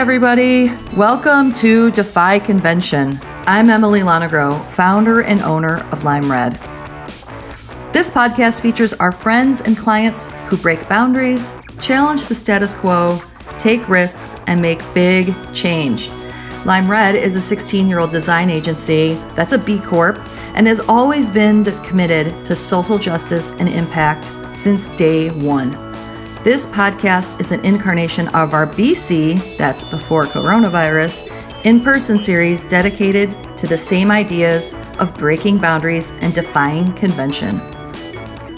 [0.00, 0.72] everybody.
[0.96, 3.20] Welcome to Defy Convention.
[3.44, 6.54] I'm Emily Lonegro, founder and owner of Lime Red.
[7.92, 11.52] This podcast features our friends and clients who break boundaries,
[11.82, 13.20] challenge the status quo,
[13.58, 16.08] take risks, and make big change.
[16.64, 20.18] Lime Red is a 16 year old design agency that's a B Corp
[20.54, 25.89] and has always been committed to social justice and impact since day one.
[26.42, 31.30] This podcast is an incarnation of our BC, that's before coronavirus,
[31.66, 37.60] in person series dedicated to the same ideas of breaking boundaries and defying convention.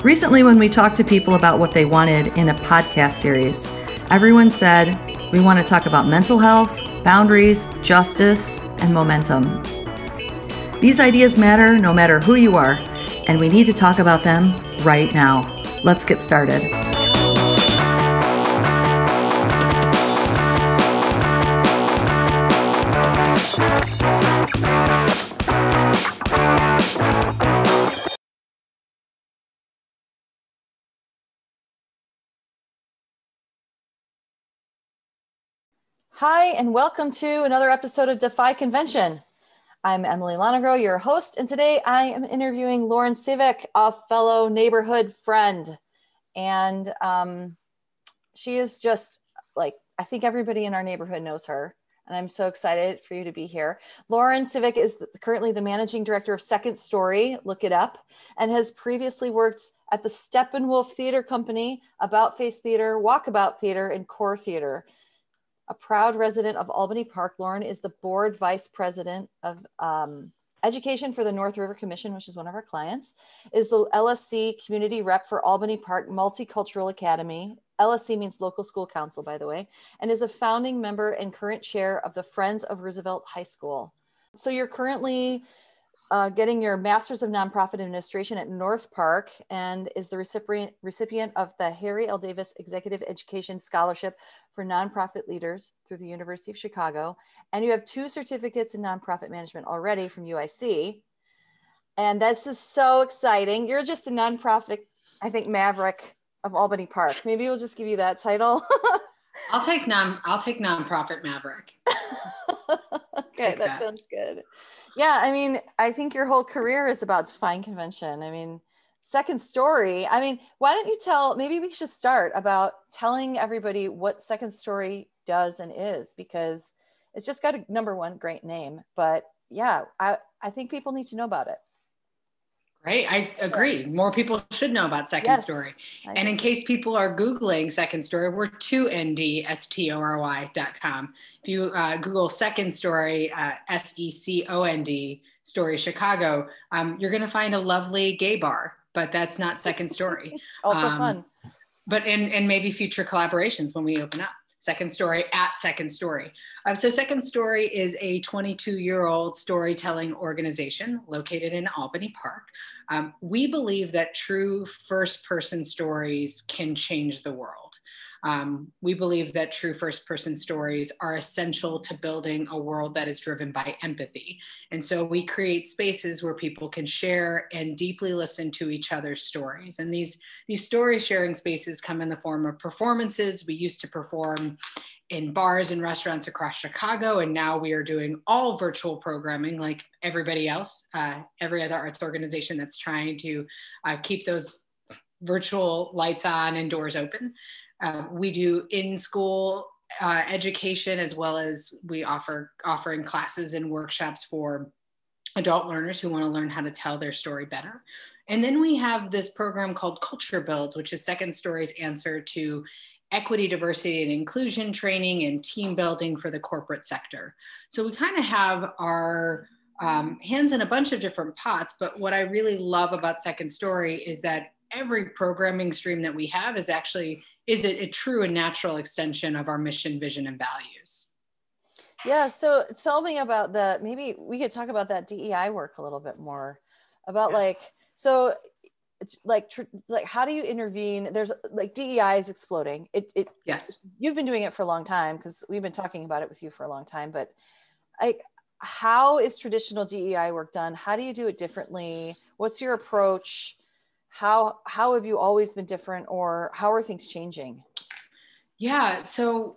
[0.05, 3.67] Recently, when we talked to people about what they wanted in a podcast series,
[4.13, 4.97] everyone said,
[5.33, 9.61] We want to talk about mental health, boundaries, justice, and momentum.
[10.80, 12.77] These ideas matter no matter who you are,
[13.27, 15.43] and we need to talk about them right now.
[15.83, 16.91] Let's get started.
[36.16, 39.23] Hi, and welcome to another episode of Defy Convention.
[39.82, 45.15] I'm Emily Lonegro, your host, and today I am interviewing Lauren Sivak, a fellow neighborhood
[45.24, 45.79] friend.
[46.37, 47.57] And um,
[48.37, 49.21] she is just
[49.57, 51.74] like, I think everybody in our neighborhood knows her.
[52.07, 53.80] And I'm so excited for you to be here.
[54.10, 57.99] Lauren Sivak is currently the managing director of Second Story, look it up,
[58.38, 64.06] and has previously worked at the Steppenwolf Theater Company, About Face Theater, Walkabout Theater, and
[64.06, 64.84] Core Theater
[65.69, 67.34] a proud resident of Albany Park.
[67.38, 70.32] Lauren is the board vice president of um,
[70.65, 73.15] education for the North River Commission, which is one of our clients,
[73.53, 77.56] is the LSC community rep for Albany Park Multicultural Academy.
[77.81, 79.69] LSC means local school council, by the way,
[80.00, 83.93] and is a founding member and current chair of the Friends of Roosevelt High School.
[84.34, 85.43] So you're currently
[86.12, 91.33] uh, getting your Master's of Nonprofit Administration at North Park and is the recipient, recipient
[91.37, 92.19] of the Harry L.
[92.19, 94.19] Davis Executive Education Scholarship
[94.55, 97.17] for Nonprofit Leaders through the University of Chicago.
[97.55, 101.00] And you have two certificates in nonprofit management already from UIC.
[101.97, 103.67] And this is so exciting.
[103.67, 104.81] You're just a nonprofit,
[105.23, 107.23] I think, maverick of Albany Park.
[107.25, 108.62] Maybe we'll just give you that title.
[109.50, 111.73] I'll take non I'll take nonprofit maverick.
[113.49, 113.81] okay, that, that.
[113.81, 114.43] sounds good.
[114.97, 118.23] Yeah i mean i think your whole career is about defying convention.
[118.23, 118.61] I mean
[119.05, 123.89] second story i mean why don't you tell maybe we should start about telling everybody
[123.89, 126.73] what second story does and is because
[127.15, 131.07] it's just got a number one great name but yeah i i think people need
[131.07, 131.59] to know about it
[132.84, 133.06] Right.
[133.09, 133.87] I agree.
[133.87, 135.72] More people should know about Second yes, Story.
[136.16, 141.15] And in case people are Googling Second Story, we're 2ndstory.com.
[141.43, 146.48] If you uh, Google Second Story, uh, S E C O N D, Story Chicago,
[146.72, 150.43] um, you're going to find a lovely gay bar, but that's not Second Story.
[150.64, 151.25] also um, fun.
[151.87, 154.31] But in, and maybe future collaborations when we open up.
[154.62, 156.33] Second Story at Second Story.
[156.67, 162.47] Um, so, Second Story is a 22 year old storytelling organization located in Albany Park.
[162.89, 167.81] Um, we believe that true first person stories can change the world.
[168.25, 173.09] Um, we believe that true first person stories are essential to building a world that
[173.09, 174.38] is driven by empathy.
[174.71, 179.22] And so we create spaces where people can share and deeply listen to each other's
[179.22, 179.78] stories.
[179.78, 183.44] And these, these story sharing spaces come in the form of performances.
[183.47, 184.56] We used to perform
[185.11, 187.19] in bars and restaurants across Chicago.
[187.19, 192.03] And now we are doing all virtual programming like everybody else, uh, every other arts
[192.03, 193.47] organization that's trying to
[193.84, 194.65] uh, keep those
[195.22, 197.34] virtual lights on and doors open.
[197.82, 199.69] Um, we do in-school
[200.00, 204.70] uh, education as well as we offer offering classes and workshops for
[205.37, 207.82] adult learners who want to learn how to tell their story better.
[208.28, 212.64] And then we have this program called Culture Builds, which is Second Story's answer to
[213.11, 217.35] equity, diversity, and inclusion training and team building for the corporate sector.
[217.69, 219.49] So we kind of have our
[219.81, 223.49] um, hands in a bunch of different pots, but what I really love about Second
[223.49, 228.23] Story is that every programming stream that we have is actually is it a true
[228.23, 231.11] and natural extension of our mission, vision, and values?
[232.05, 232.29] Yeah.
[232.29, 236.01] So tell me about the, maybe we could talk about that DEI work a little
[236.01, 236.61] bit more
[237.07, 237.39] about yeah.
[237.39, 237.61] like,
[237.95, 238.35] so
[239.01, 241.13] it's like, tr- like, how do you intervene?
[241.13, 242.89] There's like DEI is exploding.
[242.93, 246.05] It, it, yes, you've been doing it for a long time because we've been talking
[246.05, 247.33] about it with you for a long time, but
[248.01, 248.17] I,
[248.59, 250.75] how is traditional DEI work done?
[250.75, 252.17] How do you do it differently?
[252.37, 253.57] What's your approach?
[254.12, 257.62] How how have you always been different or how are things changing
[258.59, 259.56] yeah so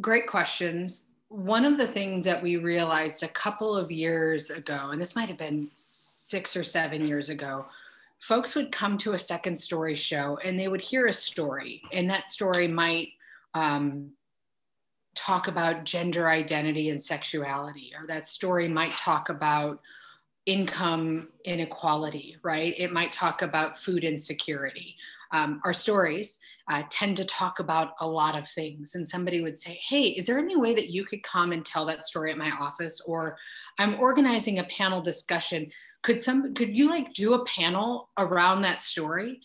[0.00, 1.06] great questions.
[1.28, 5.28] One of the things that we realized a couple of years ago, and this might
[5.28, 7.66] have been six or seven years ago,
[8.18, 12.08] folks would come to a second story show and they would hear a story, and
[12.08, 13.10] that story might
[13.54, 14.10] um,
[15.14, 19.80] talk about gender identity and sexuality, or that story might talk about
[20.48, 22.74] income inequality, right?
[22.78, 24.96] It might talk about food insecurity.
[25.30, 26.40] Um, our stories
[26.70, 28.94] uh, tend to talk about a lot of things.
[28.94, 31.84] And somebody would say, Hey, is there any way that you could come and tell
[31.86, 33.02] that story at my office?
[33.02, 33.36] Or
[33.78, 35.70] I'm organizing a panel discussion.
[36.02, 39.42] Could some could you like do a panel around that story?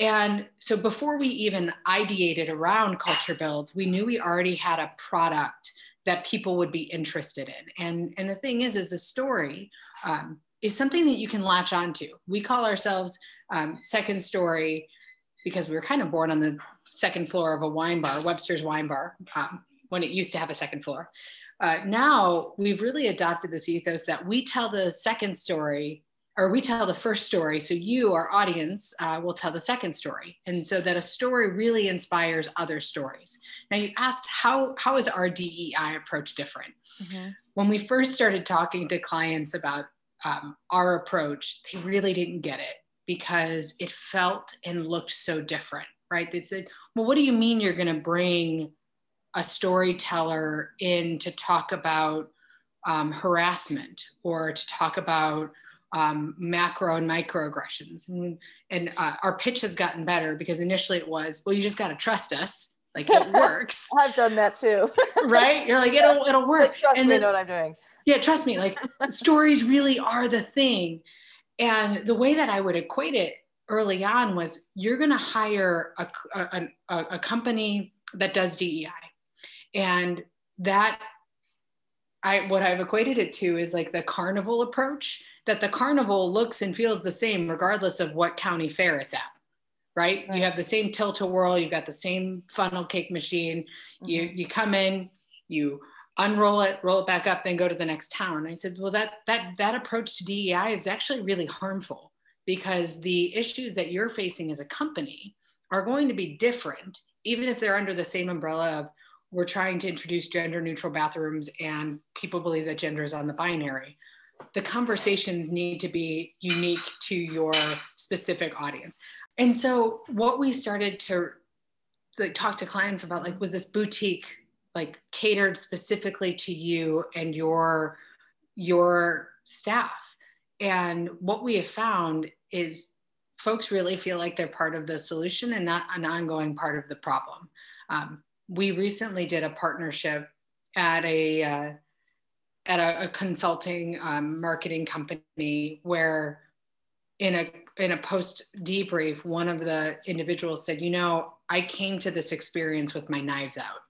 [0.00, 4.90] And so before we even ideated around culture builds, we knew we already had a
[4.98, 5.72] product
[6.06, 7.84] that people would be interested in.
[7.84, 9.70] And, and the thing is, is a story
[10.04, 12.08] um, is something that you can latch onto.
[12.26, 13.18] We call ourselves
[13.52, 14.88] um, Second Story
[15.44, 16.56] because we were kind of born on the
[16.90, 20.50] second floor of a wine bar, Webster's Wine Bar, um, when it used to have
[20.50, 21.10] a second floor.
[21.60, 26.02] Uh, now we've really adopted this ethos that we tell the second story
[26.38, 29.92] or we tell the first story so you our audience uh, will tell the second
[29.92, 30.38] story.
[30.46, 33.38] And so that a story really inspires other stories.
[33.70, 36.74] Now you asked how how is our dei approach different?
[37.02, 37.30] Mm-hmm.
[37.54, 39.86] when we first started talking to clients about
[40.26, 42.76] um, our approach they really didn't get it
[43.06, 46.30] because it felt and looked so different right?
[46.30, 48.72] They said well what do you mean you're going to bring
[49.34, 52.30] a storyteller in to talk about
[52.86, 55.50] um, harassment or to talk about
[55.92, 58.08] um, macro and microaggressions.
[58.08, 58.38] And,
[58.70, 61.88] and uh, our pitch has gotten better because initially it was, well, you just got
[61.88, 62.74] to trust us.
[62.94, 63.88] Like it works.
[63.98, 64.90] I've done that too.
[65.24, 65.66] right?
[65.66, 66.68] You're like, it'll, it'll work.
[66.68, 67.74] Like, trust and me, then, know what I'm doing.
[68.06, 68.58] Yeah, trust me.
[68.58, 68.78] Like
[69.10, 71.00] stories really are the thing.
[71.58, 73.34] And the way that I would equate it
[73.68, 78.88] early on was you're going to hire a, a, a, a company that does DEI.
[79.74, 80.22] And
[80.58, 81.00] that
[82.22, 86.62] I what I've equated it to is like the carnival approach that the carnival looks
[86.62, 89.20] and feels the same regardless of what county fair it's at.
[89.94, 90.24] Right?
[90.28, 90.38] right.
[90.38, 93.58] You have the same tilt-a-whirl, you've got the same funnel cake machine.
[94.02, 94.08] Mm-hmm.
[94.08, 95.10] You you come in,
[95.48, 95.80] you
[96.18, 98.46] unroll it, roll it back up, then go to the next town.
[98.46, 102.12] I said, well, that that that approach to DEI is actually really harmful
[102.46, 105.36] because the issues that you're facing as a company
[105.70, 108.88] are going to be different, even if they're under the same umbrella of
[109.30, 113.32] we're trying to introduce gender neutral bathrooms and people believe that gender is on the
[113.32, 113.96] binary
[114.54, 117.52] the conversations need to be unique to your
[117.96, 118.98] specific audience.
[119.38, 121.30] And so what we started to
[122.18, 124.26] like talk to clients about like was this boutique
[124.74, 127.98] like catered specifically to you and your
[128.54, 130.16] your staff.
[130.60, 132.92] And what we have found is
[133.38, 136.88] folks really feel like they're part of the solution and not an ongoing part of
[136.88, 137.48] the problem.
[137.88, 140.28] Um, we recently did a partnership
[140.76, 141.70] at a uh,
[142.66, 146.40] at a, a consulting um, marketing company where
[147.18, 151.98] in a in a post debrief one of the individuals said you know i came
[151.98, 153.80] to this experience with my knives out.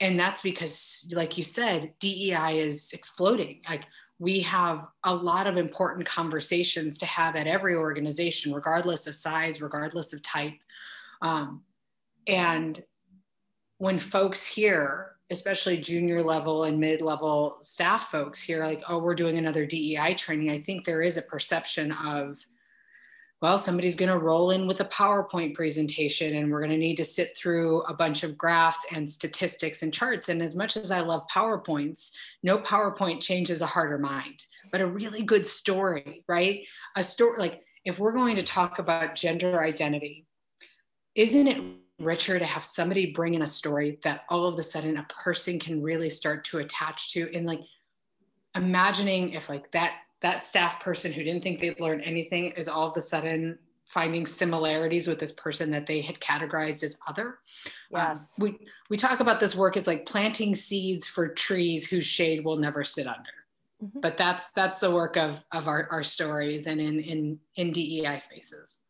[0.00, 3.60] And that's because like you said dei is exploding.
[3.68, 3.84] Like
[4.18, 9.60] we have a lot of important conversations to have at every organization regardless of size
[9.60, 10.54] regardless of type.
[11.22, 11.62] Um,
[12.26, 12.82] and
[13.78, 19.14] when folks hear especially junior level and mid level staff folks here, like, oh, we're
[19.14, 22.38] doing another DEI training, I think there is a perception of,
[23.42, 26.96] well, somebody's going to roll in with a PowerPoint presentation and we're going to need
[26.96, 30.28] to sit through a bunch of graphs and statistics and charts.
[30.28, 32.12] And as much as I love PowerPoints,
[32.42, 36.62] no PowerPoint changes a harder mind, but a really good story, right?
[36.96, 40.26] A story like if we're going to talk about gender identity,
[41.14, 41.62] isn't it
[41.98, 45.58] richer to have somebody bring in a story that all of a sudden a person
[45.58, 47.60] can really start to attach to and like
[48.56, 52.90] imagining if like that that staff person who didn't think they'd learn anything is all
[52.90, 57.38] of a sudden finding similarities with this person that they had categorized as other.
[57.94, 58.34] Um, yes.
[58.40, 58.58] Um, we
[58.90, 62.82] we talk about this work as like planting seeds for trees whose shade will never
[62.82, 63.30] sit under.
[63.82, 64.00] Mm-hmm.
[64.00, 68.18] But that's that's the work of of our, our stories and in in in DEI
[68.18, 68.83] spaces.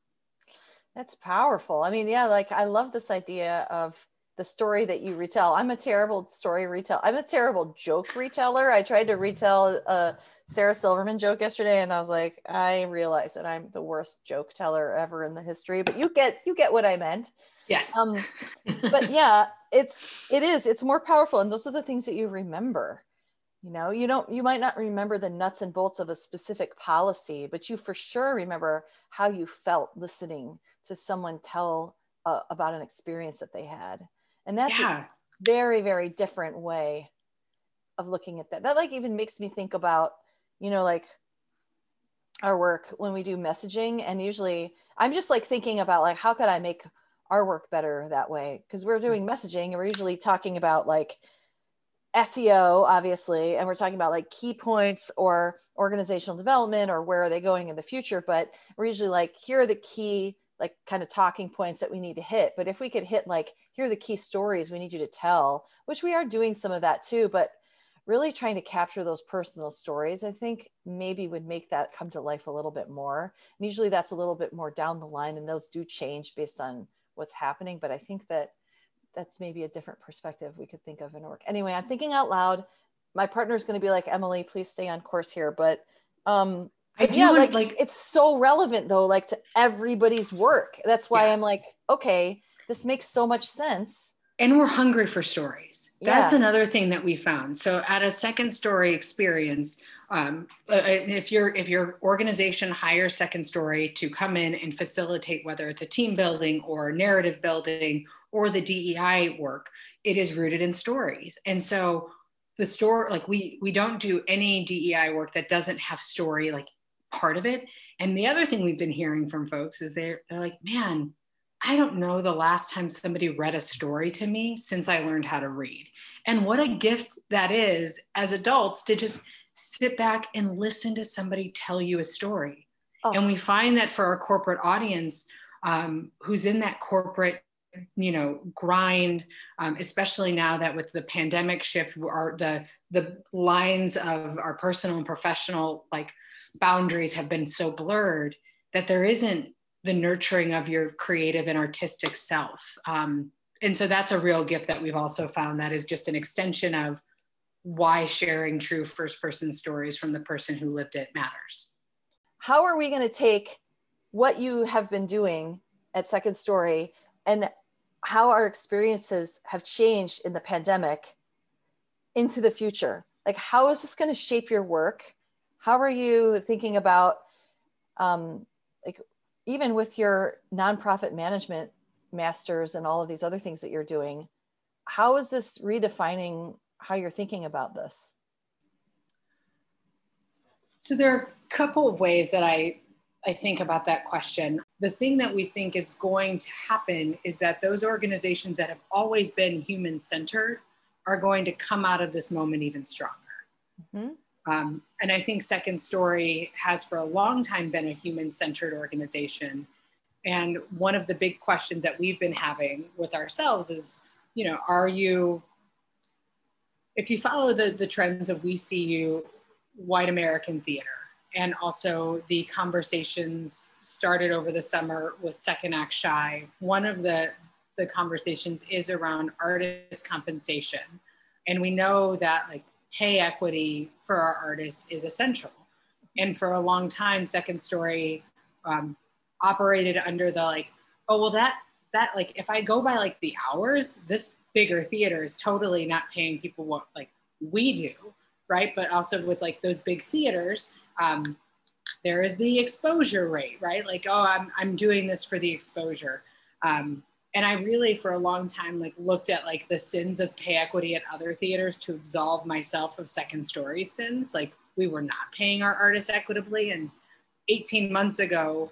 [0.95, 1.83] That's powerful.
[1.83, 5.55] I mean, yeah, like I love this idea of the story that you retell.
[5.55, 7.01] I'm a terrible story retell.
[7.03, 8.73] I'm a terrible joke reteller.
[8.73, 13.35] I tried to retell a Sarah Silverman joke yesterday and I was like, I realize
[13.35, 16.73] that I'm the worst joke teller ever in the history, but you get you get
[16.73, 17.31] what I meant.
[17.69, 17.93] Yes.
[17.97, 18.25] Um
[18.91, 22.29] but yeah, it's it is it's more powerful and those are the things that you
[22.29, 23.03] remember.
[23.65, 26.77] You know, you don't you might not remember the nuts and bolts of a specific
[26.77, 32.75] policy, but you for sure remember how you felt listening to someone tell uh, about
[32.75, 34.01] an experience that they had.
[34.45, 35.05] And that's yeah.
[35.41, 37.11] very very different way
[37.97, 38.65] of looking at that.
[38.65, 40.13] That like even makes me think about
[40.61, 41.07] you know like
[42.43, 46.35] our work when we do messaging and usually i'm just like thinking about like how
[46.35, 46.83] could i make
[47.31, 48.63] our work better that way?
[48.67, 51.17] Because we're doing messaging and we're usually talking about like
[52.15, 57.29] SEO, obviously, and we're talking about like key points or organizational development or where are
[57.29, 58.23] they going in the future.
[58.25, 61.99] But we're usually like, here are the key, like kind of talking points that we
[61.99, 62.53] need to hit.
[62.57, 65.09] But if we could hit like, here are the key stories we need you to
[65.09, 67.51] tell, which we are doing some of that too, but
[68.07, 72.21] really trying to capture those personal stories, I think maybe would make that come to
[72.21, 73.33] life a little bit more.
[73.59, 76.61] And usually that's a little bit more down the line, and those do change based
[76.61, 77.79] on what's happening.
[77.81, 78.51] But I think that
[79.15, 81.43] that's maybe a different perspective we could think of in work.
[81.47, 82.65] Anyway, I'm thinking out loud.
[83.15, 85.51] My partner is going to be like, Emily, please stay on course here.
[85.51, 85.85] But
[86.27, 90.81] um, I do yeah, like, like it's so relevant though, like to everybody's work.
[90.85, 91.33] That's why yeah.
[91.33, 94.15] I'm like, okay, this makes so much sense.
[94.39, 95.93] And we're hungry for stories.
[96.01, 96.39] That's yeah.
[96.39, 97.57] another thing that we found.
[97.57, 99.81] So at a second story experience,
[100.11, 105.45] um, uh, if your if your organization hires second story to come in and facilitate
[105.45, 109.71] whether it's a team building or narrative building or the DEI work,
[110.03, 111.39] it is rooted in stories.
[111.47, 112.11] And so
[112.59, 116.69] the story, like we we don't do any DEI work that doesn't have story like
[117.13, 117.65] part of it.
[118.01, 121.15] And the other thing we've been hearing from folks is they're they're like, man,
[121.65, 125.27] I don't know the last time somebody read a story to me since I learned
[125.27, 125.87] how to read.
[126.27, 129.23] And what a gift that is as adults to just
[129.55, 132.67] sit back and listen to somebody tell you a story.
[133.05, 133.13] Oh.
[133.13, 135.27] And we find that for our corporate audience,
[135.63, 137.45] um, who's in that corporate
[137.97, 139.25] you know grind
[139.59, 144.97] um, especially now that with the pandemic shift our the the lines of our personal
[144.97, 146.13] and professional like
[146.61, 148.37] boundaries have been so blurred
[148.73, 149.49] that there isn't
[149.85, 152.77] the nurturing of your creative and artistic self.
[152.87, 153.31] Um,
[153.63, 156.75] and so that's a real gift that we've also found that is just an extension
[156.75, 157.01] of
[157.63, 161.73] why sharing true first person stories from the person who lived it matters.
[162.39, 163.59] How are we going to take
[164.11, 165.61] what you have been doing
[165.95, 166.93] at second story
[167.27, 167.49] and
[168.05, 171.17] how our experiences have changed in the pandemic
[172.15, 173.05] into the future.
[173.27, 175.15] Like how is this going to shape your work?
[175.59, 177.17] How are you thinking about
[177.97, 178.47] um,
[178.85, 179.01] like
[179.47, 181.71] even with your nonprofit management
[182.13, 184.29] masters and all of these other things that you're doing
[184.87, 188.15] how is this redefining how you're thinking about this?
[190.79, 192.79] So there are a couple of ways that i
[193.27, 197.39] i think about that question the thing that we think is going to happen is
[197.39, 200.61] that those organizations that have always been human centered
[201.07, 203.15] are going to come out of this moment even stronger.
[203.95, 204.53] Mm-hmm.
[204.53, 208.75] Um, and I think Second Story has for a long time been a human centered
[208.75, 209.67] organization.
[210.27, 214.03] And one of the big questions that we've been having with ourselves is,
[214.35, 215.43] you know, are you,
[216.97, 219.25] if you follow the, the trends of We See You,
[219.77, 220.87] white American theater,
[221.35, 226.47] and also the conversations started over the summer with Second Act Shy.
[226.61, 227.31] One of the,
[227.77, 230.81] the conversations is around artist compensation.
[231.49, 232.65] And we know that like
[232.97, 235.51] pay equity for our artists is essential.
[236.17, 238.25] And for a long time, Second Story
[238.65, 238.97] um,
[239.43, 240.67] operated under the like,
[241.09, 241.59] oh, well, that,
[241.93, 246.05] that like, if I go by like the hours, this bigger theater is totally not
[246.15, 247.11] paying people what like
[247.41, 247.93] we do,
[248.49, 248.73] right?
[248.77, 251.37] But also with like those big theaters, um,
[252.05, 253.85] there is the exposure rate, right?
[253.87, 256.23] Like, oh, I'm, I'm doing this for the exposure.
[256.63, 257.03] Um,
[257.35, 260.55] and I really, for a long time, like looked at like the sins of pay
[260.55, 264.35] equity at other theaters to absolve myself of second story sins.
[264.35, 266.71] Like we were not paying our artists equitably.
[266.71, 266.91] And
[267.49, 268.71] 18 months ago,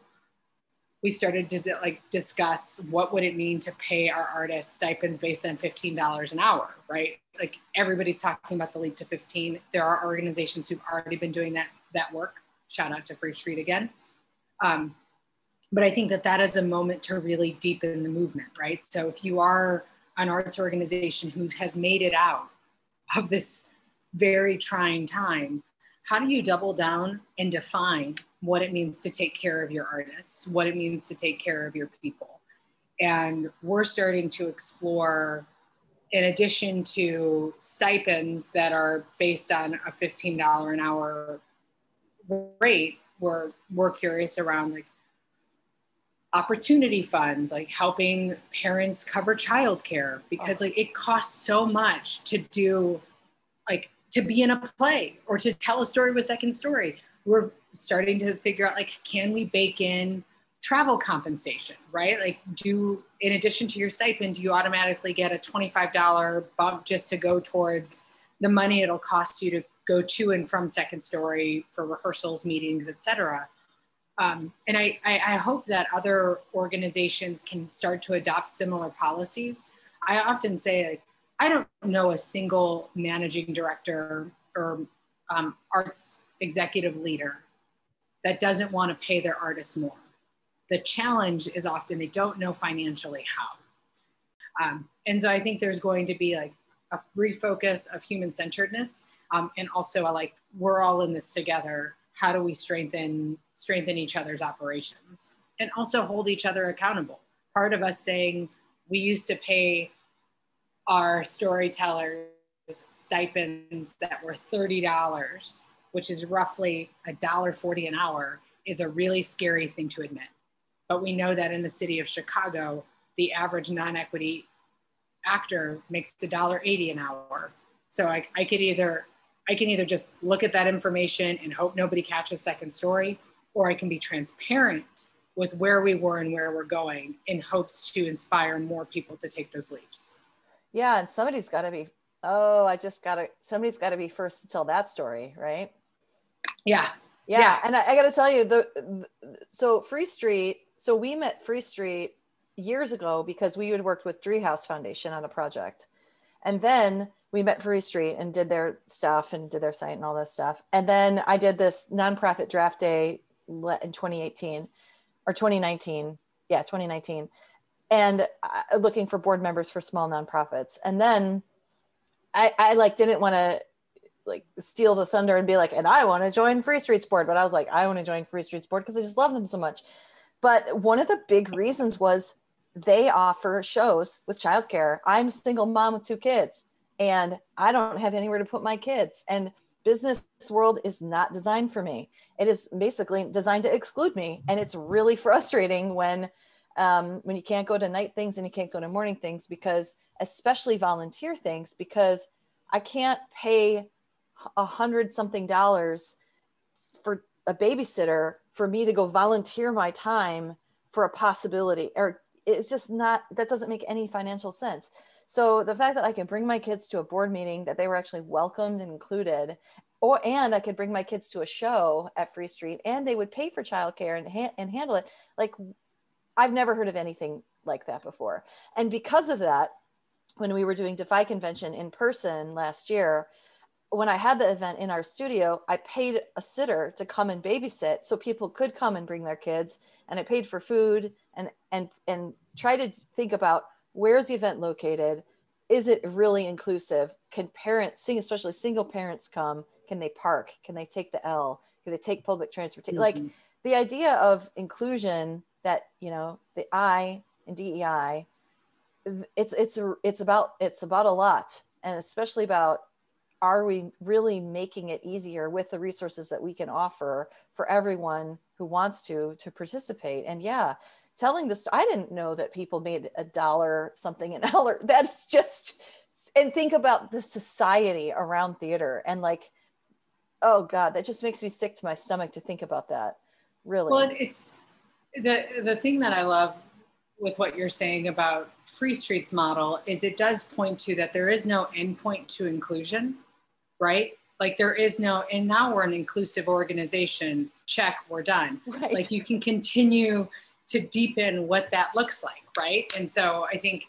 [1.02, 5.44] we started to like discuss what would it mean to pay our artists stipends based
[5.44, 7.18] on $15 an hour, right?
[7.38, 9.58] Like everybody's talking about the leap to 15.
[9.72, 12.36] There are organizations who've already been doing that that work.
[12.68, 13.90] Shout out to Free Street again.
[14.62, 14.94] Um,
[15.72, 18.84] but I think that that is a moment to really deepen the movement, right?
[18.84, 19.84] So if you are
[20.18, 22.48] an arts organization who has made it out
[23.16, 23.70] of this
[24.14, 25.62] very trying time,
[26.04, 29.86] how do you double down and define what it means to take care of your
[29.86, 32.40] artists, what it means to take care of your people?
[33.00, 35.46] And we're starting to explore,
[36.10, 41.40] in addition to stipends that are based on a $15 an hour
[42.60, 44.86] rate, we're we're curious around like
[46.32, 50.66] opportunity funds, like helping parents cover childcare because oh.
[50.66, 53.00] like it costs so much to do
[53.68, 56.96] like to be in a play or to tell a story with second story.
[57.24, 60.24] We're starting to figure out like can we bake in
[60.62, 62.20] travel compensation, right?
[62.20, 67.08] Like, do in addition to your stipend, do you automatically get a $25 bump just
[67.08, 68.04] to go towards
[68.40, 72.88] the money it'll cost you to go to and from second story for rehearsals, meetings,
[72.88, 73.48] etc.
[74.18, 79.70] Um, and I, I, I hope that other organizations can start to adopt similar policies.
[80.06, 81.02] I often say, like,
[81.40, 84.80] I don't know a single managing director or
[85.30, 87.38] um, arts executive leader
[88.24, 89.96] that doesn't want to pay their artists more.
[90.70, 94.64] The challenge is often they don't know financially how.
[94.64, 96.52] Um, and so I think there's going to be like
[96.92, 101.94] a refocus of human centeredness um, and also a, like we're all in this together.
[102.14, 107.20] How do we strengthen strengthen each other's operations and also hold each other accountable?
[107.54, 108.48] Part of us saying
[108.88, 109.90] we used to pay
[110.86, 112.26] our storytellers
[112.70, 119.22] stipends that were $30, which is roughly a dollar 40 an hour, is a really
[119.22, 120.28] scary thing to admit.
[120.88, 122.84] But we know that in the city of Chicago,
[123.16, 124.46] the average non-equity
[125.24, 127.52] actor makes a dollar 80 an hour.
[127.88, 129.06] So I, I could either
[129.48, 133.18] I can either just look at that information and hope nobody catches second story,
[133.54, 137.90] or I can be transparent with where we were and where we're going in hopes
[137.92, 140.18] to inspire more people to take those leaps.
[140.72, 141.88] Yeah, and somebody's got to be.
[142.22, 143.28] Oh, I just got to.
[143.40, 145.72] Somebody's got to be first to tell that story, right?
[146.64, 146.90] Yeah.
[147.26, 147.58] Yeah, yeah.
[147.64, 151.46] and I, I got to tell you the, the so Free Street so we met
[151.46, 152.16] Free Street
[152.56, 155.86] years ago because we had worked with Driehaus Foundation on a project.
[156.44, 160.04] And then we met Free Street and did their stuff and did their site and
[160.04, 160.62] all this stuff.
[160.72, 164.68] And then I did this nonprofit draft day in 2018
[165.26, 166.18] or 2019.
[166.48, 167.28] Yeah, 2019.
[167.90, 170.78] And uh, looking for board members for small nonprofits.
[170.84, 171.42] And then
[172.34, 173.60] I, I like didn't want to
[174.24, 177.26] like steal the thunder and be like, and I want to join Free Street's board.
[177.26, 179.32] But I was like, I want to join Free Street's board because I just love
[179.32, 179.82] them so much.
[180.40, 182.34] But one of the big reasons was
[182.74, 184.98] they offer shows with childcare.
[185.06, 186.64] I'm a single mom with two kids
[186.98, 189.24] and I don't have anywhere to put my kids.
[189.28, 189.52] And
[189.84, 192.10] business world is not designed for me.
[192.38, 194.42] It is basically designed to exclude me.
[194.48, 196.30] And it's really frustrating when
[196.78, 199.46] um, when you can't go to night things and you can't go to morning things
[199.46, 202.28] because especially volunteer things because
[202.72, 203.88] I can't pay
[204.56, 206.16] a hundred something dollars
[207.04, 210.56] for a babysitter for me to go volunteer my time
[210.92, 214.90] for a possibility or it's just not that doesn't make any financial sense.
[215.26, 217.88] So the fact that i can bring my kids to a board meeting that they
[217.88, 219.56] were actually welcomed and included
[220.00, 223.14] or and i could bring my kids to a show at free street and they
[223.14, 225.06] would pay for childcare and, ha- and handle it
[225.38, 225.54] like
[226.36, 228.44] i've never heard of anything like that before.
[228.76, 229.70] And because of that
[230.36, 233.26] when we were doing defy convention in person last year
[233.92, 237.42] when I had the event in our studio, I paid a sitter to come and
[237.42, 239.80] babysit so people could come and bring their kids.
[240.08, 244.60] And I paid for food and and and try to think about where's the event
[244.60, 245.22] located?
[245.68, 247.14] Is it really inclusive?
[247.30, 249.64] Can parents, sing, especially single parents, come?
[249.88, 250.52] Can they park?
[250.64, 251.60] Can they take the L?
[251.84, 252.94] Can they take public transportation?
[252.94, 253.24] Mm-hmm.
[253.24, 258.26] Like the idea of inclusion that you know the I and DEI,
[259.36, 262.80] it's it's it's about it's about a lot, and especially about
[263.42, 268.38] are we really making it easier with the resources that we can offer for everyone
[268.56, 270.24] who wants to to participate?
[270.26, 270.74] And yeah
[271.18, 274.78] telling this i didn't know that people made a dollar something an hour.
[274.82, 275.80] That's just
[276.34, 279.50] and think about the society around theater and like
[280.40, 283.18] oh god that just makes me sick to my stomach to think about that
[283.64, 283.90] really.
[283.90, 284.56] Well it's
[285.14, 286.56] the the thing that i love
[287.20, 291.28] with what you're saying about free streets model is it does point to that there
[291.28, 293.16] is no endpoint to inclusion
[293.82, 294.12] right?
[294.38, 297.50] Like there is no, and now we're an inclusive organization.
[297.66, 298.60] Check, we're done.
[298.66, 298.94] Right.
[298.94, 300.28] Like you can continue
[300.68, 302.90] to deepen what that looks like, right?
[302.96, 303.86] And so I think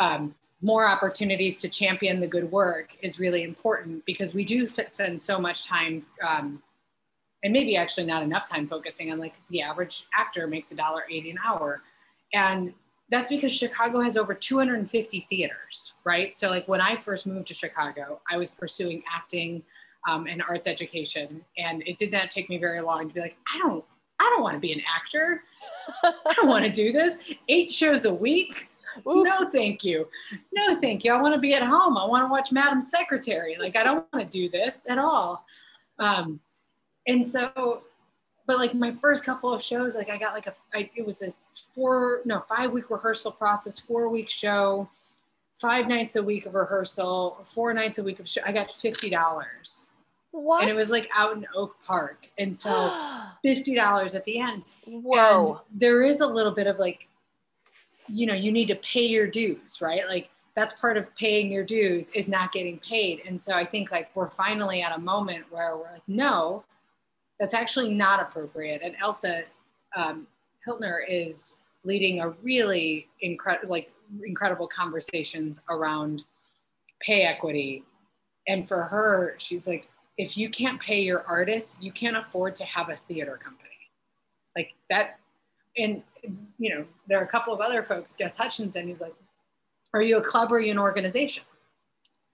[0.00, 5.20] um, more opportunities to champion the good work is really important because we do spend
[5.20, 6.60] so much time um,
[7.44, 11.04] and maybe actually not enough time focusing on like the average actor makes a dollar
[11.08, 11.82] 80 an hour
[12.34, 12.74] and
[13.10, 16.34] that's because Chicago has over 250 theaters, right?
[16.36, 19.62] So, like when I first moved to Chicago, I was pursuing acting
[20.08, 23.36] um, and arts education, and it did not take me very long to be like,
[23.54, 23.84] I don't,
[24.20, 25.42] I don't want to be an actor.
[26.04, 27.18] I don't want to do this.
[27.48, 28.68] Eight shows a week.
[29.06, 29.24] Oof.
[29.24, 30.08] No, thank you.
[30.52, 31.12] No, thank you.
[31.12, 31.96] I want to be at home.
[31.96, 33.56] I want to watch Madam Secretary.
[33.58, 35.44] Like, I don't want to do this at all.
[35.98, 36.40] Um,
[37.06, 37.82] and so,
[38.48, 41.20] but like my first couple of shows, like I got like a, I, it was
[41.20, 41.34] a
[41.74, 44.88] four, no, five week rehearsal process, four week show,
[45.58, 48.40] five nights a week of rehearsal, four nights a week of show.
[48.46, 49.86] I got $50.
[50.30, 50.62] What?
[50.62, 52.30] And it was like out in Oak Park.
[52.38, 52.70] And so
[53.44, 54.62] $50 at the end.
[54.86, 55.60] Whoa.
[55.70, 57.06] And there is a little bit of like,
[58.08, 60.08] you know, you need to pay your dues, right?
[60.08, 63.20] Like that's part of paying your dues is not getting paid.
[63.26, 66.64] And so I think like we're finally at a moment where we're like, no,
[67.38, 68.80] that's actually not appropriate.
[68.82, 69.42] And Elsa
[69.96, 70.26] um,
[70.66, 73.90] Hiltner is leading a really incredible, like
[74.24, 76.24] incredible conversations around
[77.00, 77.84] pay equity.
[78.46, 82.64] And for her, she's like, if you can't pay your artists, you can't afford to
[82.64, 83.68] have a theater company.
[84.56, 85.20] Like that,
[85.76, 86.02] and
[86.58, 89.14] you know, there are a couple of other folks, Gus Hutchinson, who's like,
[89.94, 91.44] are you a club or are you an organization?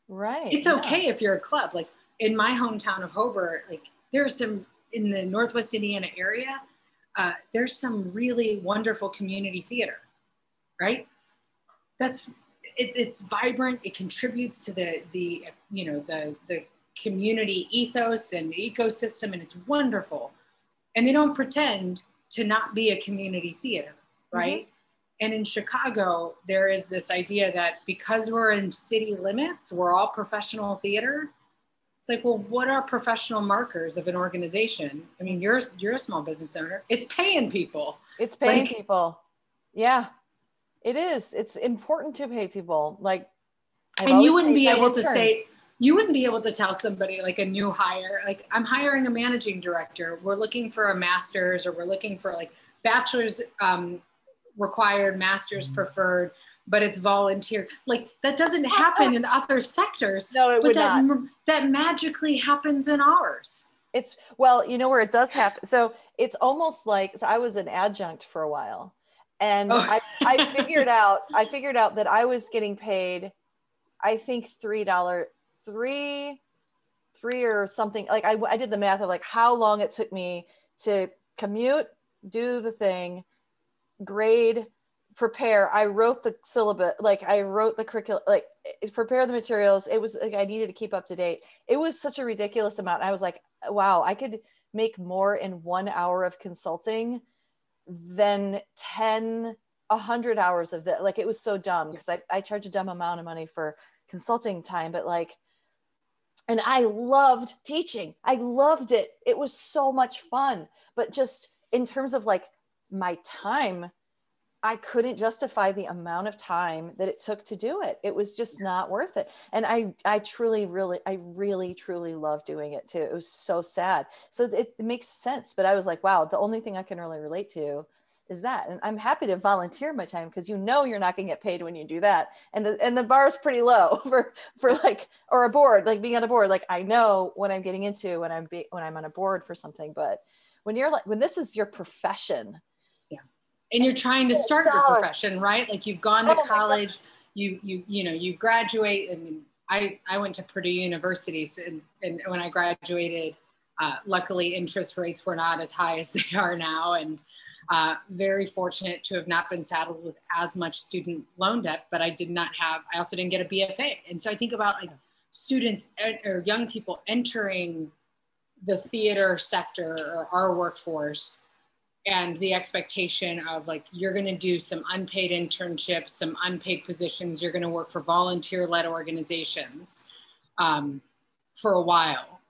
[0.09, 0.53] Right.
[0.53, 0.77] It's yeah.
[0.77, 1.75] okay if you're a club.
[1.75, 1.89] Like
[2.21, 4.65] in my hometown of Hobart, like there's some
[4.95, 6.61] in the Northwest Indiana area,
[7.17, 9.99] uh, there's some really wonderful community theater,
[10.81, 11.07] right?
[11.99, 12.29] That's
[12.77, 13.81] it, it's vibrant.
[13.85, 16.65] It contributes to the the you know the the
[17.01, 20.33] community ethos and ecosystem, and it's wonderful.
[20.97, 23.95] And they don't pretend to not be a community theater,
[24.33, 24.63] right?
[24.63, 24.71] Mm-hmm.
[25.21, 30.09] And in Chicago, there is this idea that because we're in city limits, we're all
[30.09, 31.31] professional theater.
[32.05, 35.05] It's like, well, what are professional markers of an organization?
[35.19, 36.83] I mean, you're you're a small business owner.
[36.91, 37.97] It's paying people.
[38.19, 39.19] It's paying like, people.
[39.73, 40.09] Yeah,
[40.83, 41.33] it is.
[41.33, 42.99] It's important to pay people.
[43.01, 43.27] Like,
[43.99, 45.45] I've and you wouldn't be able to say
[45.79, 49.11] you wouldn't be able to tell somebody like a new hire, like I'm hiring a
[49.11, 50.21] managing director.
[50.23, 54.03] We're looking for a master's, or we're looking for like bachelor's um,
[54.59, 55.77] required, master's mm-hmm.
[55.77, 56.33] preferred,
[56.67, 57.69] but it's volunteer.
[57.87, 59.17] Like that doesn't happen oh.
[59.17, 60.31] in other sectors.
[60.33, 61.19] No, it would that, not.
[61.47, 63.73] That magically happens in ours.
[63.93, 65.67] It's well, you know where it does happen.
[65.67, 68.95] So it's almost like so I was an adjunct for a while,
[69.41, 69.79] and oh.
[69.79, 73.33] I, I figured out I figured out that I was getting paid,
[74.03, 75.29] I think three dollar
[75.65, 76.41] three
[77.17, 80.13] three or something like I, I did the math of like how long it took
[80.13, 80.47] me
[80.83, 81.87] to commute
[82.29, 83.25] do the thing
[84.03, 84.67] grade
[85.17, 88.45] prepare i wrote the syllabus like i wrote the curriculum like
[88.83, 91.41] eh, prepare the materials it was like i needed to keep up to date.
[91.69, 94.41] It was such a ridiculous amount i was like wow i could
[94.73, 97.21] make more in one hour of consulting
[97.87, 99.57] than 10
[99.89, 102.89] 100 hours of that like it was so dumb because I, I charge a dumb
[102.89, 103.77] amount of money for
[104.09, 105.37] consulting time but like
[106.49, 111.85] and i loved teaching i loved it it was so much fun but just in
[111.87, 112.45] terms of like
[112.91, 113.91] my time
[114.65, 117.99] I couldn't justify the amount of time that it took to do it.
[118.03, 119.29] It was just not worth it.
[119.53, 123.03] And I, I truly, really, I really, truly love doing it too.
[123.03, 124.07] It was so sad.
[124.31, 125.53] So it, it, makes sense.
[125.53, 127.85] But I was like, wow, the only thing I can really relate to
[128.31, 128.71] is that.
[128.71, 131.43] And I'm happy to volunteer my time because you know you're not going to get
[131.43, 132.29] paid when you do that.
[132.55, 136.01] And the and the bar is pretty low for for like or a board, like
[136.01, 136.49] being on a board.
[136.49, 139.45] Like I know what I'm getting into when I'm be, when I'm on a board
[139.47, 139.93] for something.
[139.95, 140.21] But
[140.63, 142.63] when you're like when this is your profession
[143.75, 145.69] and you're trying to start your profession right?
[145.69, 146.99] Like you've gone to oh college
[147.35, 151.63] you you you know you graduate I mean I I went to Purdue University so,
[151.67, 153.37] and, and when I graduated
[153.81, 157.21] uh, luckily interest rates were not as high as they are now and
[157.71, 162.01] uh, very fortunate to have not been saddled with as much student loan debt but
[162.01, 164.77] I did not have I also didn't get a BFA and so I think about
[164.81, 164.91] like
[165.33, 165.89] students
[166.25, 167.91] or young people entering
[168.67, 171.41] the theater sector or our workforce
[172.07, 177.41] and the expectation of like you're going to do some unpaid internships some unpaid positions
[177.41, 180.05] you're going to work for volunteer-led organizations
[180.59, 181.01] um,
[181.57, 182.41] for a while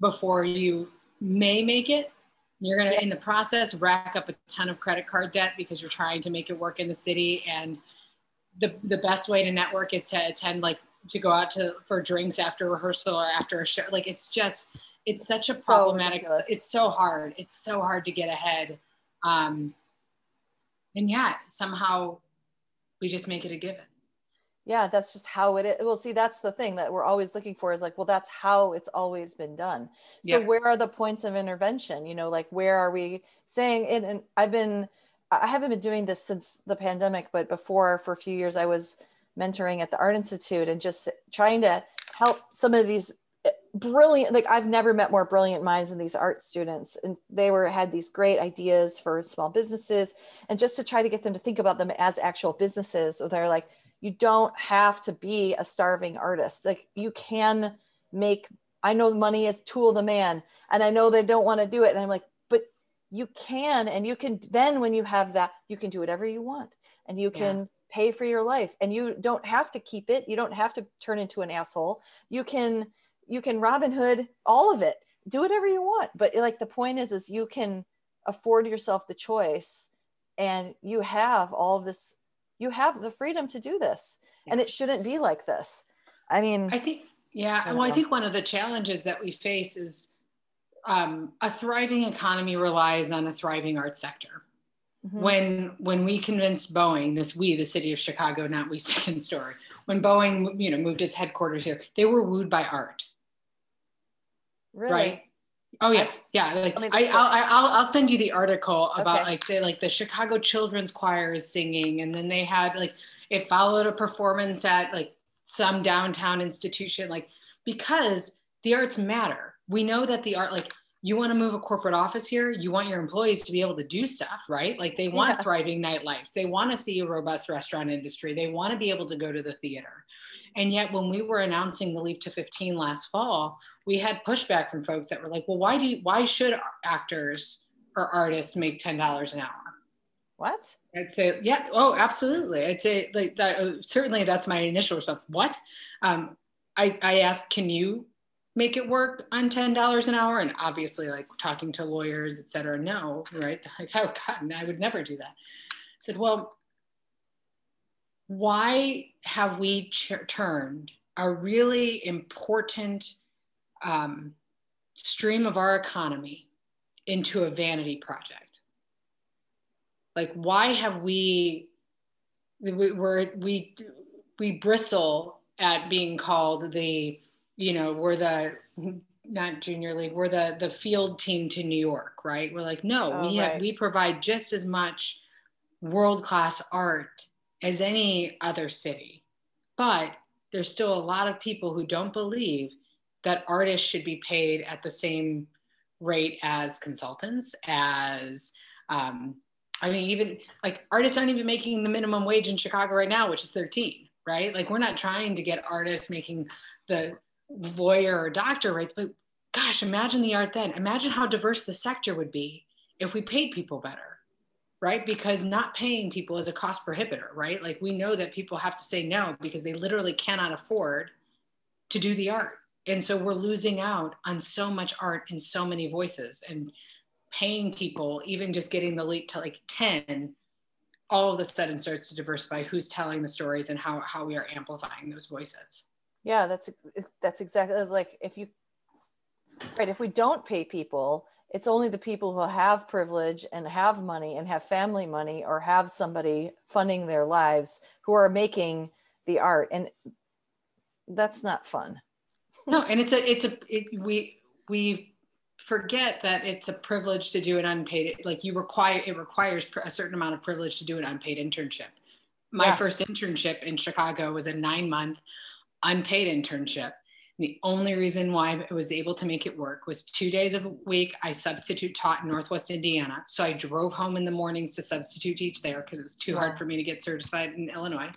[0.00, 0.88] before you
[1.20, 2.12] may make it.
[2.60, 5.80] You're going to in the process rack up a ton of credit card debt because
[5.80, 7.78] you're trying to make it work in the city and
[8.58, 12.02] the, the best way to network is to attend like to go out to for
[12.02, 13.82] drinks after rehearsal or after a show.
[13.92, 14.66] Like it's just
[15.06, 18.76] it's such a problematic so it's so hard it's so hard to get ahead
[19.24, 19.74] um,
[20.94, 22.18] and yeah, somehow
[23.00, 23.84] we just make it a given.
[24.64, 25.76] Yeah, that's just how it is.
[25.80, 28.74] Well, see, that's the thing that we're always looking for is like, well, that's how
[28.74, 29.88] it's always been done.
[30.26, 30.44] So, yeah.
[30.44, 32.04] where are the points of intervention?
[32.04, 33.86] You know, like, where are we saying?
[33.86, 34.86] And, and I've been,
[35.30, 38.66] I haven't been doing this since the pandemic, but before for a few years, I
[38.66, 38.98] was
[39.38, 43.14] mentoring at the Art Institute and just trying to help some of these
[43.78, 47.68] brilliant like i've never met more brilliant minds than these art students and they were
[47.68, 50.14] had these great ideas for small businesses
[50.48, 53.28] and just to try to get them to think about them as actual businesses so
[53.28, 53.68] they're like
[54.00, 57.74] you don't have to be a starving artist like you can
[58.12, 58.48] make
[58.82, 61.84] i know money is tool the man and i know they don't want to do
[61.84, 62.62] it and i'm like but
[63.10, 66.42] you can and you can then when you have that you can do whatever you
[66.42, 66.70] want
[67.06, 67.64] and you can yeah.
[67.90, 70.86] pay for your life and you don't have to keep it you don't have to
[71.00, 72.86] turn into an asshole you can
[73.28, 74.96] you can Robin Hood all of it.
[75.28, 76.10] Do whatever you want.
[76.16, 77.84] But like the point is, is you can
[78.26, 79.90] afford yourself the choice
[80.36, 82.14] and you have all of this,
[82.58, 84.18] you have the freedom to do this.
[84.46, 84.52] Yeah.
[84.52, 85.84] And it shouldn't be like this.
[86.30, 87.62] I mean, I think, yeah.
[87.64, 90.12] I well, I think one of the challenges that we face is
[90.84, 94.42] um, a thriving economy relies on a thriving arts sector.
[95.06, 95.20] Mm-hmm.
[95.20, 99.54] When when we convinced Boeing, this we, the city of Chicago, not we second story,
[99.86, 103.04] when Boeing you know moved its headquarters here, they were wooed by art.
[104.74, 104.92] Really?
[104.92, 105.22] Right.
[105.80, 106.54] Oh yeah, yeah.
[106.54, 109.30] Like I, mean, I, I'll, I'll, I'll send you the article about okay.
[109.30, 112.94] like the like the Chicago Children's Choir is singing, and then they had like
[113.30, 117.28] it followed a performance at like some downtown institution, like
[117.64, 119.54] because the arts matter.
[119.68, 122.72] We know that the art, like you want to move a corporate office here, you
[122.72, 124.78] want your employees to be able to do stuff, right?
[124.78, 125.42] Like they want yeah.
[125.42, 129.06] thriving nightlives, they want to see a robust restaurant industry, they want to be able
[129.06, 130.04] to go to the theater.
[130.56, 134.70] And yet, when we were announcing the leap to 15 last fall, we had pushback
[134.70, 138.80] from folks that were like, "Well, why do you, why should actors or artists make
[138.80, 139.50] ten dollars an hour?"
[140.36, 140.74] What?
[140.96, 142.64] I'd say, yeah, oh, absolutely.
[142.64, 143.58] I'd say like that.
[143.58, 145.24] Uh, certainly, that's my initial response.
[145.28, 145.56] What?
[146.02, 146.36] Um,
[146.76, 148.06] I I asked, can you
[148.58, 150.40] make it work on $10 an hour.
[150.40, 153.60] And obviously like talking to lawyers et cetera no right?
[153.78, 155.30] Like oh god i would never do that.
[155.30, 156.56] I said well
[158.26, 163.14] why have we ch- turned a really important
[163.82, 164.34] um,
[164.94, 166.48] stream of our economy
[167.06, 168.60] into a vanity project?
[170.14, 171.68] Like why have we
[172.60, 173.76] we we we,
[174.38, 177.20] we bristle at being called the
[177.58, 178.56] you know, we're the
[179.28, 182.54] not junior league, we're the the field team to New York, right?
[182.54, 185.20] We're like, no, oh, we have we provide just as much
[185.82, 187.26] world class art
[187.62, 189.24] as any other city.
[189.76, 190.12] But
[190.52, 192.70] there's still a lot of people who don't believe
[193.24, 195.46] that artists should be paid at the same
[196.00, 198.52] rate as consultants, as
[198.88, 199.34] um,
[199.82, 203.28] I mean, even like artists aren't even making the minimum wage in Chicago right now,
[203.28, 204.54] which is 13, right?
[204.54, 206.48] Like we're not trying to get artists making
[206.88, 209.10] the lawyer or doctor rates, but
[209.52, 210.72] gosh, imagine the art then.
[210.72, 212.64] Imagine how diverse the sector would be
[212.98, 214.18] if we paid people better,
[214.80, 215.06] right?
[215.06, 217.62] Because not paying people is a cost prohibitor, right?
[217.62, 221.10] Like we know that people have to say no because they literally cannot afford
[221.90, 222.58] to do the art.
[222.86, 226.72] And so we're losing out on so much art and so many voices and
[227.32, 230.34] paying people, even just getting the leap to like 10,
[231.10, 234.36] all of a sudden starts to diversify who's telling the stories and how, how we
[234.36, 235.84] are amplifying those voices
[236.24, 236.70] yeah that's
[237.22, 238.48] that's exactly uh, like if you
[239.78, 244.02] right if we don't pay people it's only the people who have privilege and have
[244.02, 248.90] money and have family money or have somebody funding their lives who are making
[249.26, 249.90] the art and
[251.08, 252.00] that's not fun
[252.66, 255.14] no and it's a it's a it, we we
[255.56, 259.90] forget that it's a privilege to do an unpaid like you require it requires a
[259.90, 261.92] certain amount of privilege to do an unpaid internship
[262.52, 262.74] my yeah.
[262.74, 265.20] first internship in chicago was a nine month
[265.82, 266.92] unpaid internship.
[267.38, 270.74] The only reason why I was able to make it work was two days a
[270.86, 271.14] week.
[271.22, 273.22] I substitute taught in Northwest Indiana.
[273.28, 276.36] So I drove home in the mornings to substitute teach there because it was too
[276.36, 278.10] hard for me to get certified in Illinois.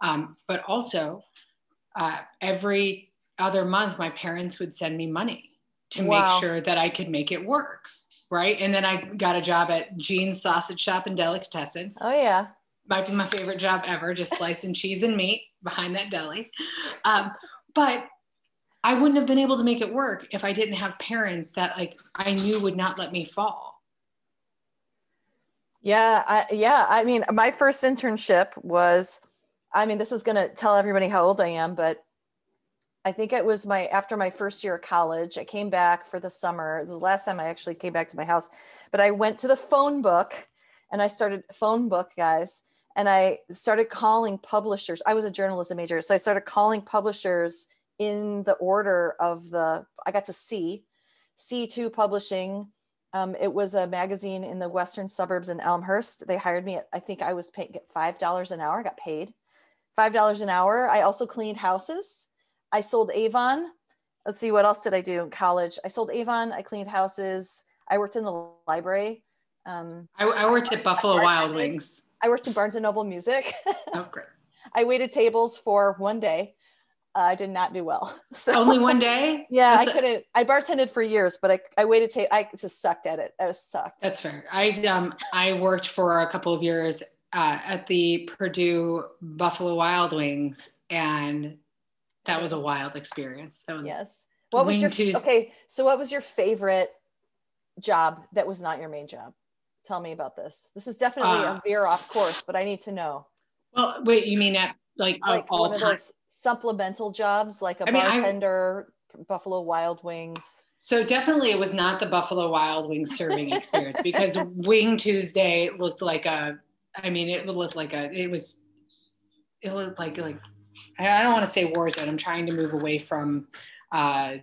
[0.00, 1.24] Um, but also,
[1.96, 5.50] uh, every other month, my parents would send me money
[5.90, 6.34] to wow.
[6.34, 7.88] make sure that I could make it work.
[8.30, 8.60] Right.
[8.60, 11.94] And then I got a job at Gene's Sausage Shop and Delicatessen.
[12.00, 12.46] Oh, yeah.
[12.88, 16.50] Might be my favorite job ever, just slicing cheese and meat behind that deli.
[17.04, 17.30] Um,
[17.74, 18.06] but
[18.84, 21.76] I wouldn't have been able to make it work if I didn't have parents that
[21.76, 23.80] like I knew would not let me fall.
[25.80, 26.86] Yeah, I, yeah.
[26.88, 29.20] I mean, my first internship was,
[29.72, 32.04] I mean, this is going to tell everybody how old I am, but
[33.04, 35.38] I think it was my after my first year of college.
[35.38, 36.78] I came back for the summer.
[36.78, 38.48] It was the last time I actually came back to my house,
[38.92, 40.48] but I went to the phone book
[40.92, 42.62] and I started phone book, guys
[42.96, 45.02] and I started calling publishers.
[45.06, 47.66] I was a journalism major, so I started calling publishers
[47.98, 49.86] in the order of the.
[50.06, 50.84] I got to C,
[51.38, 52.68] C2 Publishing.
[53.14, 56.26] Um, it was a magazine in the western suburbs in Elmhurst.
[56.26, 56.76] They hired me.
[56.76, 58.80] At, I think I was paying five dollars an hour.
[58.80, 59.32] I got paid
[59.94, 60.88] five dollars an hour.
[60.88, 62.28] I also cleaned houses.
[62.72, 63.66] I sold Avon.
[64.26, 65.78] Let's see, what else did I do in college?
[65.84, 66.52] I sold Avon.
[66.52, 67.64] I cleaned houses.
[67.88, 69.24] I worked in the library.
[69.66, 72.10] Um, I, I worked at Buffalo Wild Wings.
[72.22, 73.52] I worked in Barnes and Noble Music.
[73.94, 74.26] Oh, great.
[74.74, 76.54] I waited tables for one day.
[77.14, 78.18] Uh, I did not do well.
[78.32, 79.46] So, Only one day?
[79.50, 80.24] Yeah, That's I couldn't.
[80.34, 82.10] A- I bartended for years, but I, I waited.
[82.10, 83.32] Ta- I just sucked at it.
[83.38, 84.00] I was sucked.
[84.00, 84.44] That's fair.
[84.50, 87.02] I um I worked for a couple of years
[87.34, 91.58] uh, at the Purdue Buffalo Wild Wings, and
[92.24, 93.64] that was a wild experience.
[93.66, 94.24] That was yes.
[94.50, 95.52] What was your Tues- okay?
[95.66, 96.90] So what was your favorite
[97.80, 99.34] job that was not your main job?
[99.84, 100.70] Tell me about this.
[100.74, 103.26] This is definitely Uh, a veer off course, but I need to know.
[103.74, 107.88] Well, wait, you mean at like, Like all one of those supplemental jobs, like a
[107.88, 108.92] I mean, I- bartender,
[109.28, 110.64] Buffalo Wild Wings.
[110.78, 116.02] So definitely it was not the Buffalo Wild Wings serving experience because Wing Tuesday looked
[116.02, 116.58] like a
[116.96, 118.62] I mean it looked like a it was
[119.60, 120.40] it looked like like
[120.98, 122.08] I I don't want to say war zone.
[122.08, 123.48] I'm trying to move away from
[123.92, 124.36] uh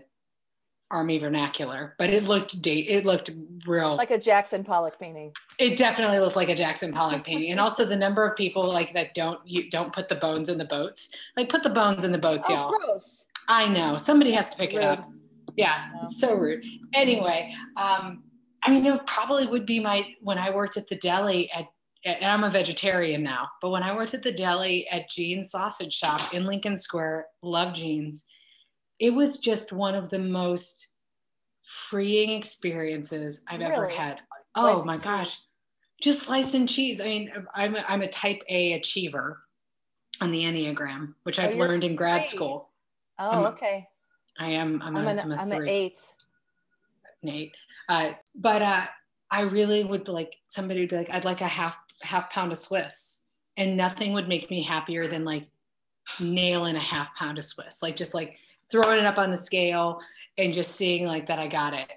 [0.91, 3.30] army vernacular, but it looked date it looked
[3.67, 5.32] real like a Jackson Pollock painting.
[5.60, 7.52] it definitely looked like a Jackson Pollock painting.
[7.52, 10.58] And also the number of people like that don't you don't put the bones in
[10.58, 11.10] the boats.
[11.38, 12.71] Like put the bones in the boats, Oh, y'all.
[12.71, 13.25] gross.
[13.47, 13.97] I know.
[13.97, 15.10] Somebody has to pick it up.
[15.56, 16.63] Yeah, it's so rude.
[16.93, 18.23] Anyway, um,
[18.63, 21.65] I mean, it probably would be my when I worked at the deli at,
[22.06, 25.93] and I'm a vegetarian now, but when I worked at the deli at Gene's Sausage
[25.93, 28.23] Shop in Lincoln Square, love Gene's,
[28.99, 30.89] it was just one of the most
[31.65, 34.19] freeing experiences I've ever had.
[34.55, 35.38] Oh and my gosh,
[36.01, 36.99] just slice and cheese.
[36.99, 39.41] I mean, I'm a, I'm a type A achiever
[40.21, 42.35] on the Enneagram, which Oh, I've learned in grad three.
[42.35, 42.69] school.
[43.17, 43.88] Oh, I'm okay.
[44.39, 44.81] I am.
[44.81, 45.99] I'm, I'm, a, an I'm a I'm an eight.
[47.21, 47.53] Nate.
[47.89, 48.85] Uh, but uh,
[49.29, 52.51] I really would be like somebody would be like, I'd like a half half pound
[52.51, 53.23] of Swiss,
[53.57, 55.47] and nothing would make me happier than like
[56.21, 58.38] nailing a half pound of Swiss, like just like
[58.71, 59.99] throwing it up on the scale
[60.38, 61.91] and just seeing like that I got it,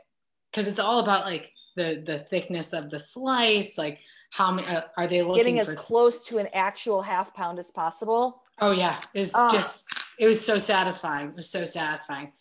[0.50, 3.98] because it's all about like the the thickness of the slice, like
[4.30, 5.74] how many uh, are they looking Getting as for?
[5.74, 8.42] close to an actual half pound as possible.
[8.60, 9.50] Oh yeah, it's Ah.
[9.50, 9.86] just
[10.18, 11.28] it was so satisfying.
[11.28, 12.32] It was so satisfying.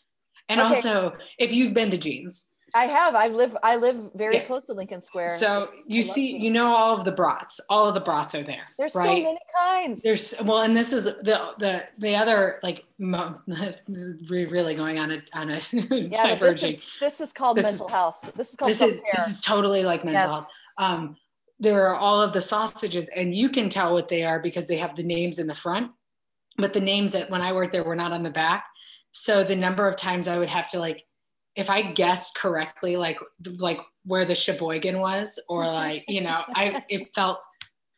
[0.50, 0.76] And Okay.
[0.76, 3.16] also, if you've been to Gene's, I have.
[3.16, 3.56] I live.
[3.64, 4.44] I live very Yeah.
[4.46, 5.28] close to Lincoln Square.
[5.28, 7.60] So you see, you know all of the brats.
[7.70, 8.68] All of the brats are there.
[8.78, 9.18] there's right?
[9.18, 10.02] so many kinds.
[10.04, 13.36] There's well, and this is the the the other like we're
[14.30, 17.92] really going on a on a yeah, this is this is called This mental is-
[17.92, 18.32] health.
[18.36, 20.30] This is called This is this is totally like mental Yes.
[20.32, 20.48] health.
[20.78, 21.18] Um,
[21.60, 24.78] there are all of the sausages, and you can tell what they are because they
[24.78, 25.92] have the names in the front,
[26.58, 28.66] but the names that when I worked there were not on the back.
[29.12, 31.06] So the number of times I would have to like,
[31.56, 33.20] if I guessed correctly, like
[33.58, 37.40] like where the Sheboygan was, or like you know, I it felt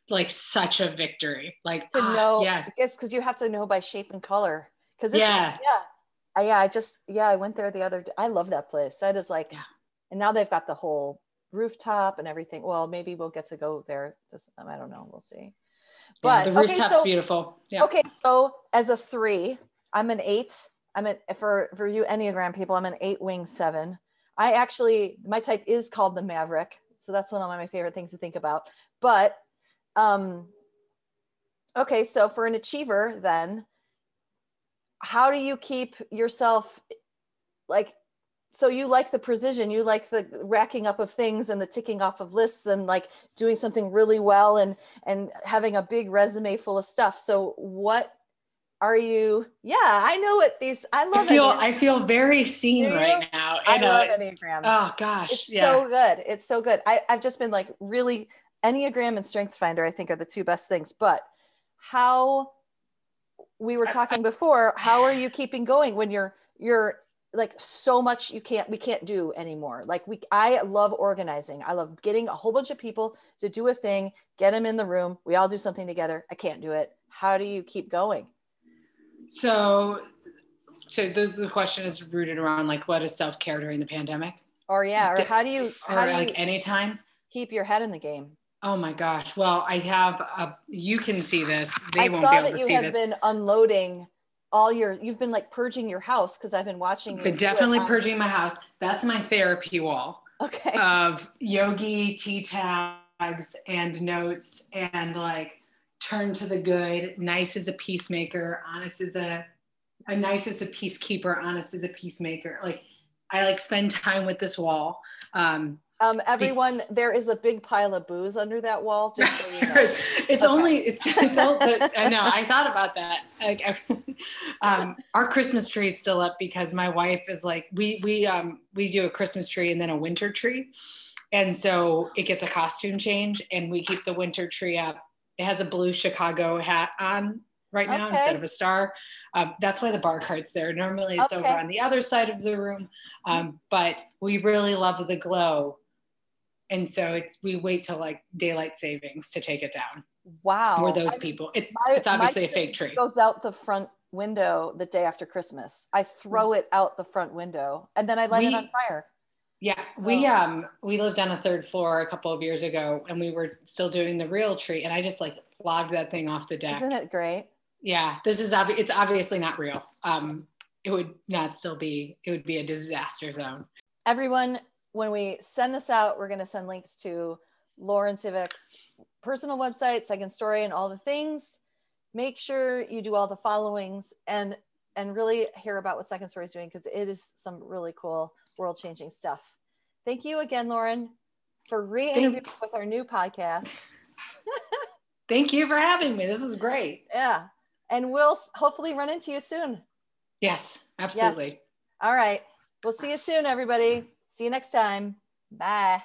[0.09, 1.55] like such a victory.
[1.63, 2.43] Like to ah, know.
[2.43, 4.69] yes, It's because you have to know by shape and color.
[4.99, 5.79] Because yeah, yeah,
[6.35, 6.57] I, yeah.
[6.59, 8.01] I just yeah, I went there the other.
[8.01, 8.11] day.
[8.17, 8.97] I love that place.
[9.01, 9.61] That is like, Yeah.
[10.11, 11.19] and now they've got the whole
[11.51, 12.63] rooftop and everything.
[12.63, 14.15] Well, maybe we'll get to go there.
[14.31, 15.07] This, I don't know.
[15.11, 15.35] We'll see.
[15.37, 15.51] yeah,
[16.21, 17.59] But the okay, rooftop's so- beautiful.
[17.69, 17.83] Yeah.
[17.83, 19.57] Okay, so as a three,
[19.93, 20.53] I'm an eight.
[20.95, 23.97] I'm an for for you Enneagram people, I'm an eight wing seven.
[24.37, 28.11] I actually my type is called the Maverick, so that's one of my favorite things
[28.11, 28.63] to think about.
[29.01, 29.35] But
[29.95, 30.47] um,
[31.75, 33.65] okay, so for an achiever, then
[34.99, 36.79] how do you keep yourself
[37.67, 37.93] like?
[38.55, 42.03] So you like the precision, you like the racking up of things and the ticking
[42.03, 44.75] off of lists and like doing something really well and
[45.07, 47.17] and having a big resume full of stuff.
[47.17, 48.13] So what
[48.83, 49.45] are you?
[49.63, 50.85] Yeah, I know what these.
[50.91, 51.27] I I love.
[51.27, 51.57] feel Enneagram.
[51.57, 53.59] I feel very seen right now.
[53.65, 54.61] I know love it- Enneagram.
[54.63, 55.71] Oh gosh, it's yeah.
[55.71, 56.23] so good.
[56.27, 56.81] It's so good.
[56.85, 58.29] I, I've just been like really
[58.63, 59.85] Enneagram and Strengths Finder.
[59.85, 60.93] I think are the two best things.
[60.93, 61.21] But
[61.77, 62.51] how
[63.59, 66.99] we were I- talking before, how are you keeping going when you're you're
[67.35, 71.73] like so much you can't we can't do anymore like we i love organizing i
[71.73, 74.85] love getting a whole bunch of people to do a thing get them in the
[74.85, 78.27] room we all do something together i can't do it how do you keep going
[79.27, 80.01] So,
[80.87, 84.35] so the, the question is rooted around like what is self care during the pandemic,
[84.67, 86.99] or yeah or how do you or how do you like anytime?
[87.31, 89.35] keep your head in the game Oh my gosh!
[89.35, 90.57] Well, I have a.
[90.69, 91.77] You can see this.
[91.91, 92.93] They i won't saw be able that to you see have this.
[92.93, 94.07] been unloading
[94.53, 97.79] all your you've been like purging your house because i've been watching you Been definitely
[97.81, 98.55] purging my house.
[98.79, 105.61] That's my therapy wall okay of yogi tea tags and notes and like
[106.03, 107.17] turn to the good.
[107.17, 108.61] Nice as a peacemaker.
[108.67, 109.45] Honest as a,
[110.07, 111.41] a nice as a peacekeeper.
[111.41, 112.59] Honest as a peacemaker.
[112.63, 112.83] Like
[113.31, 115.01] I like spend time with this wall.
[115.33, 119.47] Um, um everyone there is a big pile of booze under that wall just so
[119.49, 120.45] you know it's Okay.
[120.45, 123.63] only it's it's all but I know I thought about that like
[124.61, 128.61] um our Christmas tree is still up because my wife is like we we um
[128.73, 130.71] we do a Christmas tree and then a winter tree
[131.31, 134.97] and so it gets a costume change and we keep the winter tree up
[135.37, 138.15] it has a blue Chicago hat on right now Okay.
[138.17, 138.93] instead of a star.
[139.33, 140.73] Um, that's why the bar cart's there.
[140.73, 142.87] Normally it's over on the other side of the room
[143.25, 145.77] um, but we really love the glow.
[146.69, 150.03] And so it's we wait till like daylight savings to take it down.
[150.43, 150.81] Wow.
[150.83, 151.51] We're those I- people.
[151.55, 152.89] It, my- it's obviously a fake tree.
[152.89, 155.87] It goes out the front window the day after Christmas.
[155.91, 159.05] I throw it out the front window and then I light We- it on fire.
[159.63, 160.33] Yeah, we Oh.
[160.33, 163.59] um we lived on a third floor a couple of years ago, and we were
[163.63, 166.75] still doing the real tree, and I just like logged that thing off the deck.
[166.75, 167.47] Isn't it great?
[167.81, 169.81] Yeah, this is obvi- it's obviously not real.
[170.03, 170.45] Um,
[170.83, 172.17] it would not still be.
[172.25, 173.63] It would be a disaster zone.
[174.05, 174.59] Everyone,
[174.91, 177.39] when we send this out, we're going to send links to
[177.77, 178.75] Lauren Sivak's
[179.21, 181.59] personal website, Second Story, and all the things.
[182.13, 184.57] Make sure you do all the followings and
[184.97, 188.33] and really hear about what Second Story is doing because it is some really cool
[188.57, 189.41] world changing stuff.
[190.05, 191.09] Thank you again, Lauren,
[191.69, 193.69] for re-interviewing with our new podcast.
[195.29, 196.25] Thank you for having me.
[196.25, 197.05] This is great.
[197.13, 197.47] Yeah,
[197.89, 199.81] and we'll hopefully run into you soon.
[200.41, 201.47] Yes, absolutely.
[201.47, 201.57] Yes.
[202.01, 202.41] All right.
[202.83, 204.03] We'll see you soon, everybody.
[204.29, 205.15] See you next time.
[205.51, 206.03] Bye.